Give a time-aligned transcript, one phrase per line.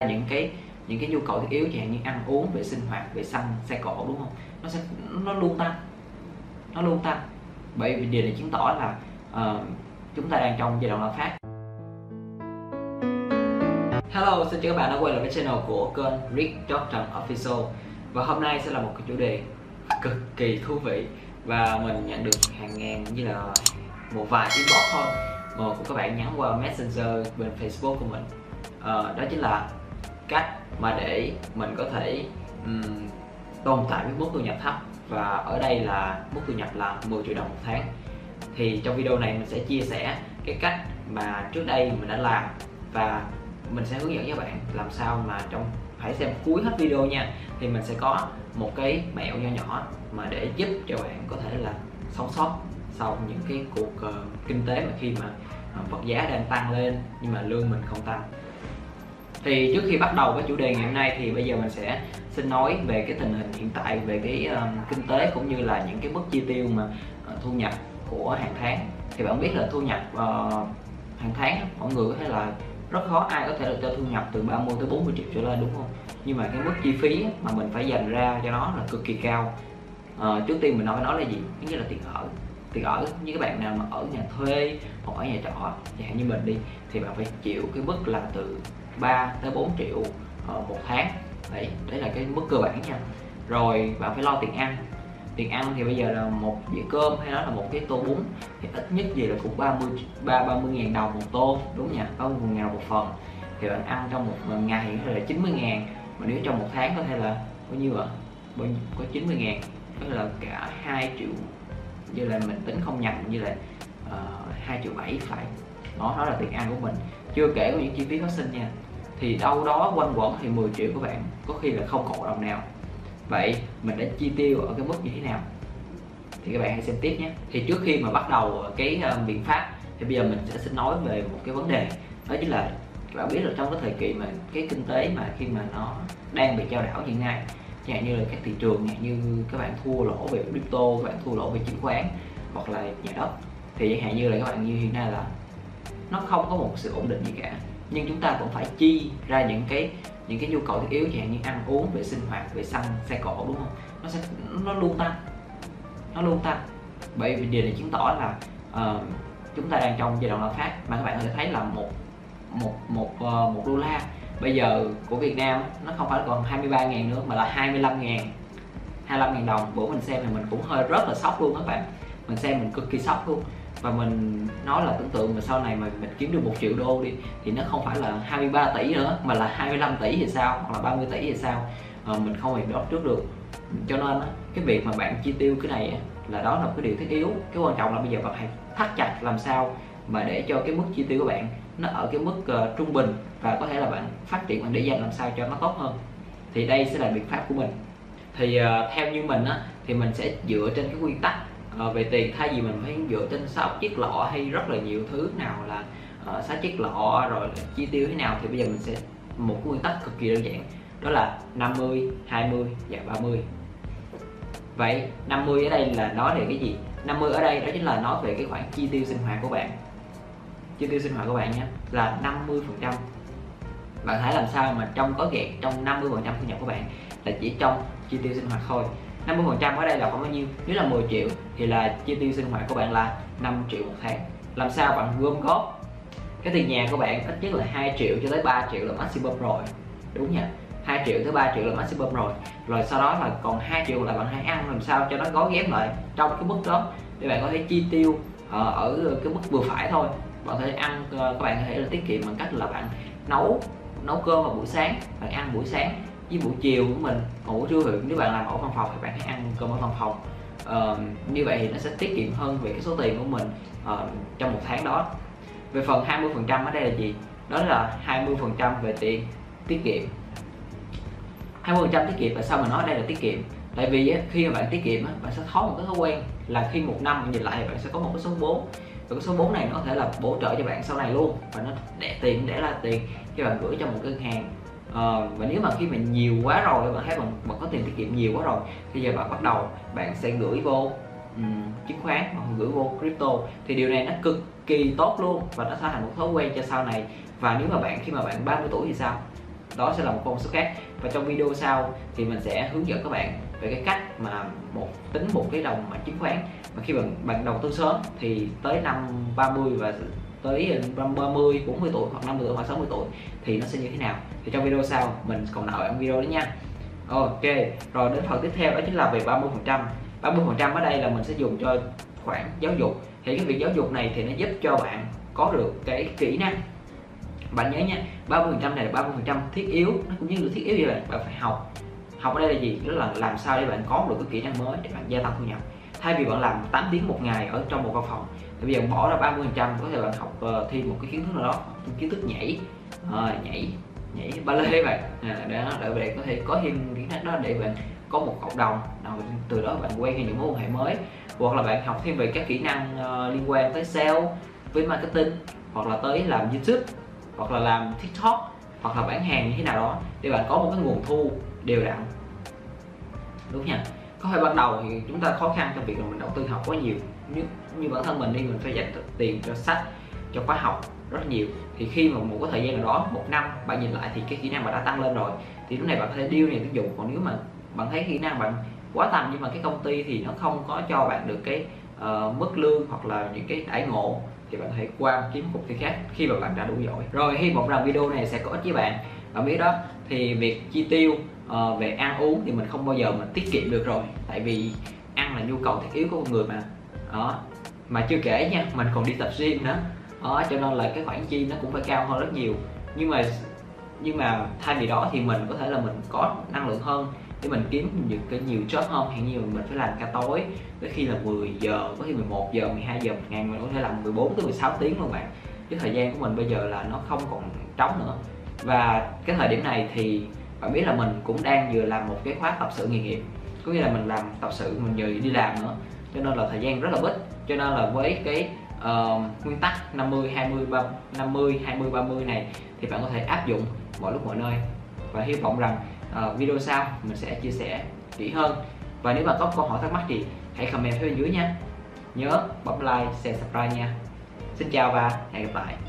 [0.00, 0.50] những cái
[0.88, 3.24] những cái nhu cầu thiết yếu chẳng hạn như ăn uống về sinh hoạt về
[3.24, 4.28] xăng xe cộ đúng không?
[4.62, 4.80] Nó sẽ
[5.24, 5.74] nó luôn tăng.
[6.72, 7.20] Nó luôn tăng.
[7.76, 8.96] Bởi vì điều này chứng tỏ là
[9.32, 9.60] uh,
[10.16, 11.36] chúng ta đang trong giai đoạn lạm phát.
[14.10, 17.64] Hello, xin chào các bạn đã quay lại với channel của kênh Rick Jordan Official.
[18.12, 19.42] Và hôm nay sẽ là một cái chủ đề
[20.02, 21.06] cực kỳ thú vị.
[21.44, 23.42] Và mình nhận được hàng ngàn như là
[24.14, 25.06] một vài inbox thôi.
[25.58, 28.24] Mà của các bạn nhắn qua Messenger bên Facebook của mình.
[28.78, 29.68] Uh, Đó chính là
[30.28, 32.24] cách mà để mình có thể
[32.64, 33.08] um,
[33.64, 34.74] tồn tại với mức thu nhập thấp.
[35.08, 37.82] Và ở đây là mức thu nhập là 10 triệu đồng một tháng.
[38.56, 42.16] Thì trong video này mình sẽ chia sẻ cái cách mà trước đây mình đã
[42.16, 42.44] làm.
[42.92, 43.22] Và
[43.70, 47.06] mình sẽ hướng dẫn các bạn làm sao mà trong phải xem cuối hết video
[47.06, 51.24] nha thì mình sẽ có một cái mẹo nho nhỏ mà để giúp cho bạn
[51.28, 51.72] có thể là
[52.10, 52.58] sống sót
[52.92, 54.14] sau những cái cuộc uh,
[54.48, 55.26] kinh tế mà khi mà
[55.80, 58.22] uh, vật giá đang tăng lên nhưng mà lương mình không tăng
[59.46, 61.70] thì trước khi bắt đầu với chủ đề ngày hôm nay thì bây giờ mình
[61.70, 62.00] sẽ
[62.30, 65.56] xin nói về cái tình hình hiện tại về cái um, kinh tế cũng như
[65.56, 67.72] là những cái mức chi tiêu mà uh, thu nhập
[68.10, 68.78] của hàng tháng.
[69.16, 70.68] Thì bạn biết là thu nhập uh,
[71.18, 72.52] hàng tháng mọi người có thể là
[72.90, 75.40] rất khó ai có thể là cho thu nhập từ 30 tới 40 triệu trở
[75.40, 75.88] lên đúng không?
[76.24, 79.04] Nhưng mà cái mức chi phí mà mình phải dành ra cho nó là cực
[79.04, 79.52] kỳ cao.
[80.20, 81.38] Uh, trước tiên mình nói nói là gì?
[81.60, 82.24] Thứ nhất là tiền ở.
[82.72, 86.08] Tiền ở như các bạn nào mà ở nhà thuê hoặc ở nhà trọ chẳng
[86.08, 86.56] hạn như mình đi
[86.92, 88.56] thì bạn phải chịu cái mức là từ
[89.00, 90.02] 3 tới 4 triệu
[90.46, 91.08] ờ, một tháng.
[91.52, 92.98] Đấy đấy là cái mức cơ bản nha.
[93.48, 94.76] Rồi bạn phải lo tiền ăn.
[95.36, 98.02] Tiền ăn thì bây giờ là một dĩa cơm hay đó là một cái tô
[98.06, 98.18] bún
[98.62, 99.88] thì ít nhất gì là cũng 30
[100.24, 102.06] ba 30 ngàn đồng một tô đúng nha?
[102.18, 103.08] 30 ngàn đồng một phần.
[103.60, 105.86] Thì bạn ăn trong một ngày có thể là 90 ngàn
[106.18, 108.06] mà nếu trong một tháng có thể là bao nhiêu ạ?
[108.56, 109.60] Bao nhiêu có 90 ngàn
[110.00, 111.28] tức là cả 2 triệu
[112.12, 113.56] như là mình tính không nhầm như là
[114.10, 115.44] ờ, uh, 2 triệu 7 phải.
[115.98, 116.94] Đó đó là tiền ăn của mình.
[117.34, 118.70] Chưa kể có những chi phí phát sinh nha
[119.20, 122.24] thì đâu đó quanh quẩn thì 10 triệu của bạn có khi là không còn
[122.24, 122.62] đồng nào.
[123.28, 125.40] Vậy mình đã chi tiêu ở cái mức như thế nào?
[126.44, 127.30] Thì các bạn hãy xem tiếp nhé.
[127.50, 130.58] Thì trước khi mà bắt đầu cái uh, biện pháp thì bây giờ mình sẽ
[130.58, 131.88] xin nói về một cái vấn đề.
[132.28, 132.70] Đó chính là
[133.06, 135.60] các bạn biết là trong cái thời kỳ mà cái kinh tế mà khi mà
[135.72, 135.94] nó
[136.32, 137.42] đang bị trao đảo hiện nay
[137.86, 139.18] chẳng như là các thị trường như
[139.52, 142.04] các bạn thua lỗ về crypto các bạn thua lỗ về chứng khoán
[142.54, 143.28] hoặc là nhà đất
[143.76, 145.26] thì chẳng hạn như là các bạn như hiện nay là
[146.10, 147.52] nó không có một sự ổn định gì cả
[147.90, 149.90] nhưng chúng ta vẫn phải chi ra những cái
[150.28, 152.84] những cái nhu cầu thiết yếu chẳng như ăn uống về sinh hoạt về xăng
[153.06, 153.70] xe cộ đúng không?
[154.02, 154.18] Nó sẽ
[154.64, 155.14] nó luôn tăng.
[156.14, 156.60] Nó luôn tăng.
[157.16, 158.34] Bởi vì điều này chứng tỏ là
[158.86, 159.02] uh,
[159.56, 161.62] chúng ta đang trong giai đoạn lạm phát mà các bạn có thể thấy là
[161.62, 161.88] một
[162.50, 164.00] một một uh, một đô la.
[164.40, 168.00] Bây giờ của Việt Nam nó không phải còn 23 ngàn nữa mà là 25
[168.00, 168.30] ngàn
[169.06, 169.72] 25 ngàn đồng.
[169.74, 171.84] Bữa mình xem thì mình cũng hơi rất là sốc luôn các bạn.
[172.28, 173.42] Mình xem mình cực kỳ sốc luôn
[173.86, 176.72] và mình nói là tưởng tượng mà sau này mà mình kiếm được một triệu
[176.78, 177.10] đô đi
[177.44, 180.72] thì nó không phải là 23 tỷ nữa mà là 25 tỷ thì sao hoặc
[180.72, 181.66] là 30 tỷ thì sao.
[182.06, 183.24] À, mình không hề đoán trước được.
[183.86, 184.20] Cho nên
[184.54, 187.28] cái việc mà bạn chi tiêu cái này là đó là cái điều thiết yếu.
[187.54, 189.76] Cái quan trọng là bây giờ bạn hãy thắt chặt làm sao
[190.08, 191.48] mà để cho cái mức chi tiêu của bạn
[191.78, 194.72] nó ở cái mức uh, trung bình và có thể là bạn phát triển bạn
[194.72, 195.92] để dành làm sao cho nó tốt hơn.
[196.54, 197.70] Thì đây sẽ là biện pháp của mình.
[198.36, 201.36] Thì uh, theo như mình á thì mình sẽ dựa trên cái nguyên tắc
[201.78, 204.76] à, về tiền thay vì mình phải dựa trên sáu chiếc lọ hay rất là
[204.76, 205.84] nhiều thứ nào là
[206.38, 208.96] uh, sáu chiếc lọ rồi chi tiêu thế nào thì bây giờ mình sẽ
[209.38, 210.64] một nguyên tắc cực kỳ đơn giản
[211.00, 213.40] đó là 50, 20 và 30
[214.76, 216.76] Vậy 50 ở đây là nói về cái gì?
[217.04, 219.48] 50 ở đây đó chính là nói về cái khoản chi tiêu sinh hoạt của
[219.48, 219.70] bạn.
[220.78, 221.62] Chi tiêu sinh hoạt của bạn nhé
[221.92, 222.94] là 50 phần trăm.
[224.04, 226.66] Bạn hãy làm sao mà trong có gẹt trong 50 phần trăm thu nhập của
[226.66, 226.84] bạn
[227.24, 228.84] là chỉ trong chi tiêu sinh hoạt thôi.
[229.26, 230.46] 50 phần trăm ở đây là khoảng bao nhiêu?
[230.66, 233.82] Nếu là 10 triệu thì là chi tiêu sinh hoạt của bạn là 5 triệu
[233.82, 234.18] một tháng.
[234.54, 235.82] Làm sao bạn gom góp?
[236.42, 238.92] Cái tiền nhà của bạn ít nhất là 2 triệu cho tới 3 triệu là
[238.98, 239.62] maximum rồi.
[240.14, 240.48] Đúng nha.
[240.84, 242.32] 2 triệu tới 3 triệu là maximum rồi.
[242.68, 245.24] Rồi sau đó là còn 2 triệu là bạn hãy ăn, làm sao cho nó
[245.32, 246.86] gói ghém lại trong cái mức đó
[247.18, 248.18] để bạn có thể chi tiêu
[248.50, 250.08] ờ, ở cái mức vừa phải thôi.
[250.44, 252.66] Bạn có thể ăn ờ, các bạn có thể là tiết kiệm bằng cách là
[252.66, 252.84] bạn
[253.28, 253.60] nấu
[254.02, 255.94] nấu cơm vào buổi sáng, bạn ăn buổi sáng
[256.30, 259.02] với buổi chiều của mình ngủ trưa thì nếu bạn làm ở văn phòng thì
[259.02, 260.20] bạn hãy ăn cơm ở văn phòng.
[260.64, 260.98] Uh,
[261.32, 263.48] như vậy thì nó sẽ tiết kiệm hơn về cái số tiền của mình
[263.92, 263.98] uh,
[264.38, 265.06] trong một tháng đó.
[265.72, 267.14] Về phần 20 phần trăm ở đây là gì?
[267.48, 269.26] Đó là 20 phần trăm về tiền
[269.66, 270.02] tiết kiệm.
[271.62, 273.38] 20 phần trăm tiết kiệm tại sao mình nói đây là tiết kiệm?
[273.74, 276.70] Tại vì khi mà bạn tiết kiệm bạn sẽ có một cái thói quen là
[276.72, 278.66] khi một năm nhìn lại bạn sẽ có một cái số 4
[279.08, 281.12] và cái số 4 này nó có thể là bổ trợ cho bạn sau này
[281.12, 281.38] luôn.
[281.52, 283.00] Và nó để tiền để là tiền
[283.36, 284.50] khi bạn gửi cho một ngân hàng.
[284.96, 287.84] Ờ, và nếu mà khi mà nhiều quá rồi bạn thấy bạn, bạn có tiền
[287.84, 288.60] tiết kiệm nhiều quá rồi
[288.92, 290.92] thì giờ bạn bắt đầu bạn sẽ gửi vô
[291.36, 293.26] um, chứng khoán hoặc gửi vô crypto.
[293.66, 296.52] Thì điều này nó cực kỳ tốt luôn và nó sẽ thành một thói quen
[296.56, 297.04] cho sau này.
[297.40, 299.20] Và nếu mà bạn khi mà bạn 30 tuổi thì sao?
[299.76, 300.74] Đó sẽ là một con số khác.
[301.02, 304.44] Và trong video sau thì mình sẽ hướng dẫn các bạn về cái cách mà
[304.74, 306.36] một tính một cái đồng mà chứng khoán.
[306.76, 309.06] Mà khi bạn bạn đầu tư sớm thì tới năm
[309.36, 309.92] 30 và
[310.46, 313.06] tới 30, 40 tuổi hoặc 50 tuổi hoặc 60 tuổi
[313.44, 314.16] thì nó sẽ như thế nào.
[314.44, 316.54] Thì trong video sau mình còn nào ở video đó nha.
[317.08, 317.42] Ok
[317.92, 319.88] rồi đến phần tiếp theo đó chính là về 30 phần trăm.
[320.22, 321.76] 30 phần trăm ở đây là mình sẽ dùng cho
[322.24, 323.00] khoản giáo dục.
[323.24, 326.36] Thì cái việc giáo dục này thì nó giúp cho bạn có được cái kỹ
[326.36, 326.60] năng.
[327.50, 330.28] Bạn nhớ nha 30 phần trăm này là 30 phần trăm thiết yếu nó cũng
[330.28, 331.02] như là thiết yếu vậy bạn?
[331.10, 331.72] Bạn phải học.
[332.20, 332.78] Học ở đây là gì?
[332.86, 335.22] Đó là làm sao để bạn có được cái kỹ năng mới để bạn gia
[335.22, 335.58] tăng thu nhập
[336.00, 338.26] thay vì bạn làm 8 tiếng một ngày ở trong một văn phòng
[338.60, 340.96] thì bây giờ bỏ ra 30 phần trăm có thể bạn học uh, thêm một
[341.02, 341.60] cái kiến thức nào đó
[341.98, 342.60] kiến thức nhảy
[343.08, 343.68] uh, nhảy
[344.14, 347.32] nhảy ba lê vậy à, để, để bạn có thể có thêm kiến thức đó
[347.42, 347.74] để bạn
[348.08, 348.80] có một cộng đồng.
[349.48, 350.96] Từ đó bạn quen thêm những mối quan hệ mới
[351.38, 354.28] hoặc là bạn học thêm về các kỹ năng uh, liên quan tới sale
[354.72, 355.30] với marketing
[355.74, 356.92] hoặc là tới làm youtube
[357.36, 360.56] hoặc là làm tiktok hoặc là bán hàng như thế nào đó để bạn có
[360.56, 361.30] một cái nguồn thu
[361.64, 362.04] đều đặn.
[363.52, 363.84] Đúng nha
[364.26, 366.46] có thể ban đầu thì chúng ta khó khăn trong việc là mình đầu tư
[366.46, 366.94] học quá nhiều.
[367.34, 367.42] Như,
[367.78, 369.82] như bản thân mình đi mình phải dành tiền cho sách
[370.32, 370.80] cho khóa học
[371.10, 371.46] rất nhiều.
[371.78, 374.22] Thì khi mà một cái thời gian nào đó một năm bạn nhìn lại thì
[374.28, 375.30] cái kỹ năng bạn đã tăng lên rồi
[375.68, 376.88] thì lúc này bạn có thể điêu này ví dụng.
[376.96, 377.32] Còn nếu mà
[377.74, 378.54] bạn thấy kỹ năng bạn
[378.94, 381.64] quá tầm nhưng mà cái công ty thì nó không có cho bạn được cái
[381.98, 384.20] uh, mức lương hoặc là những cái đãi ngộ
[384.50, 387.04] thì bạn hãy qua kiếm một cái khác khi mà bạn đã đủ giỏi.
[387.12, 388.98] Rồi hy vọng rằng video này sẽ có ích với bạn.
[389.34, 389.74] Bạn biết đó
[390.08, 391.14] thì việc chi tiêu
[391.46, 394.02] uh, về ăn uống thì mình không bao giờ mình tiết kiệm được rồi.
[394.28, 394.70] Tại vì
[395.14, 396.62] ăn là nhu cầu thiết yếu của con người mà.
[397.12, 397.38] Đó.
[397.88, 399.78] Mà chưa kể nha mình còn đi tập gym nữa.
[400.22, 402.54] Đó cho nên là cái khoản chi nó cũng phải cao hơn rất nhiều.
[402.96, 403.22] Nhưng mà
[404.00, 407.06] nhưng mà thay vì đó thì mình có thể là mình có năng lượng hơn
[407.42, 409.10] để mình kiếm được cái nhiều job hơn.
[409.10, 410.42] Hiện như mình phải làm ca tối
[410.80, 413.44] tới khi là 10 giờ có khi 11 giờ 12 giờ một ngày.
[413.44, 415.30] Mình có thể làm 14 tới 16 tiếng luôn bạn.
[415.70, 417.42] Cái thời gian của mình bây giờ là nó không còn
[417.76, 418.14] trống nữa.
[418.62, 420.22] Và cái thời điểm này thì
[420.60, 423.22] bạn biết là mình cũng đang vừa làm một cái khóa tập sự nghề nghiệp
[423.66, 425.74] có nghĩa là mình làm tập sự mình vừa đi làm nữa.
[426.14, 427.12] Cho nên là thời gian rất là bít
[427.48, 428.48] cho nên là với cái
[428.78, 432.46] uh, nguyên tắc 50 20 30, 50 20 30 này
[432.80, 433.62] thì bạn có thể áp dụng
[434.00, 434.54] mọi lúc mọi nơi.
[435.12, 435.76] Và hy vọng rằng
[436.10, 437.84] uh, video sau mình sẽ chia sẻ
[438.16, 438.56] kỹ hơn.
[439.02, 440.24] Và nếu bạn có câu hỏi thắc mắc thì
[440.54, 441.54] hãy comment phía bên dưới nha.
[442.14, 443.94] Nhớ bấm like share subscribe nha.
[444.54, 445.85] Xin chào và hẹn gặp lại.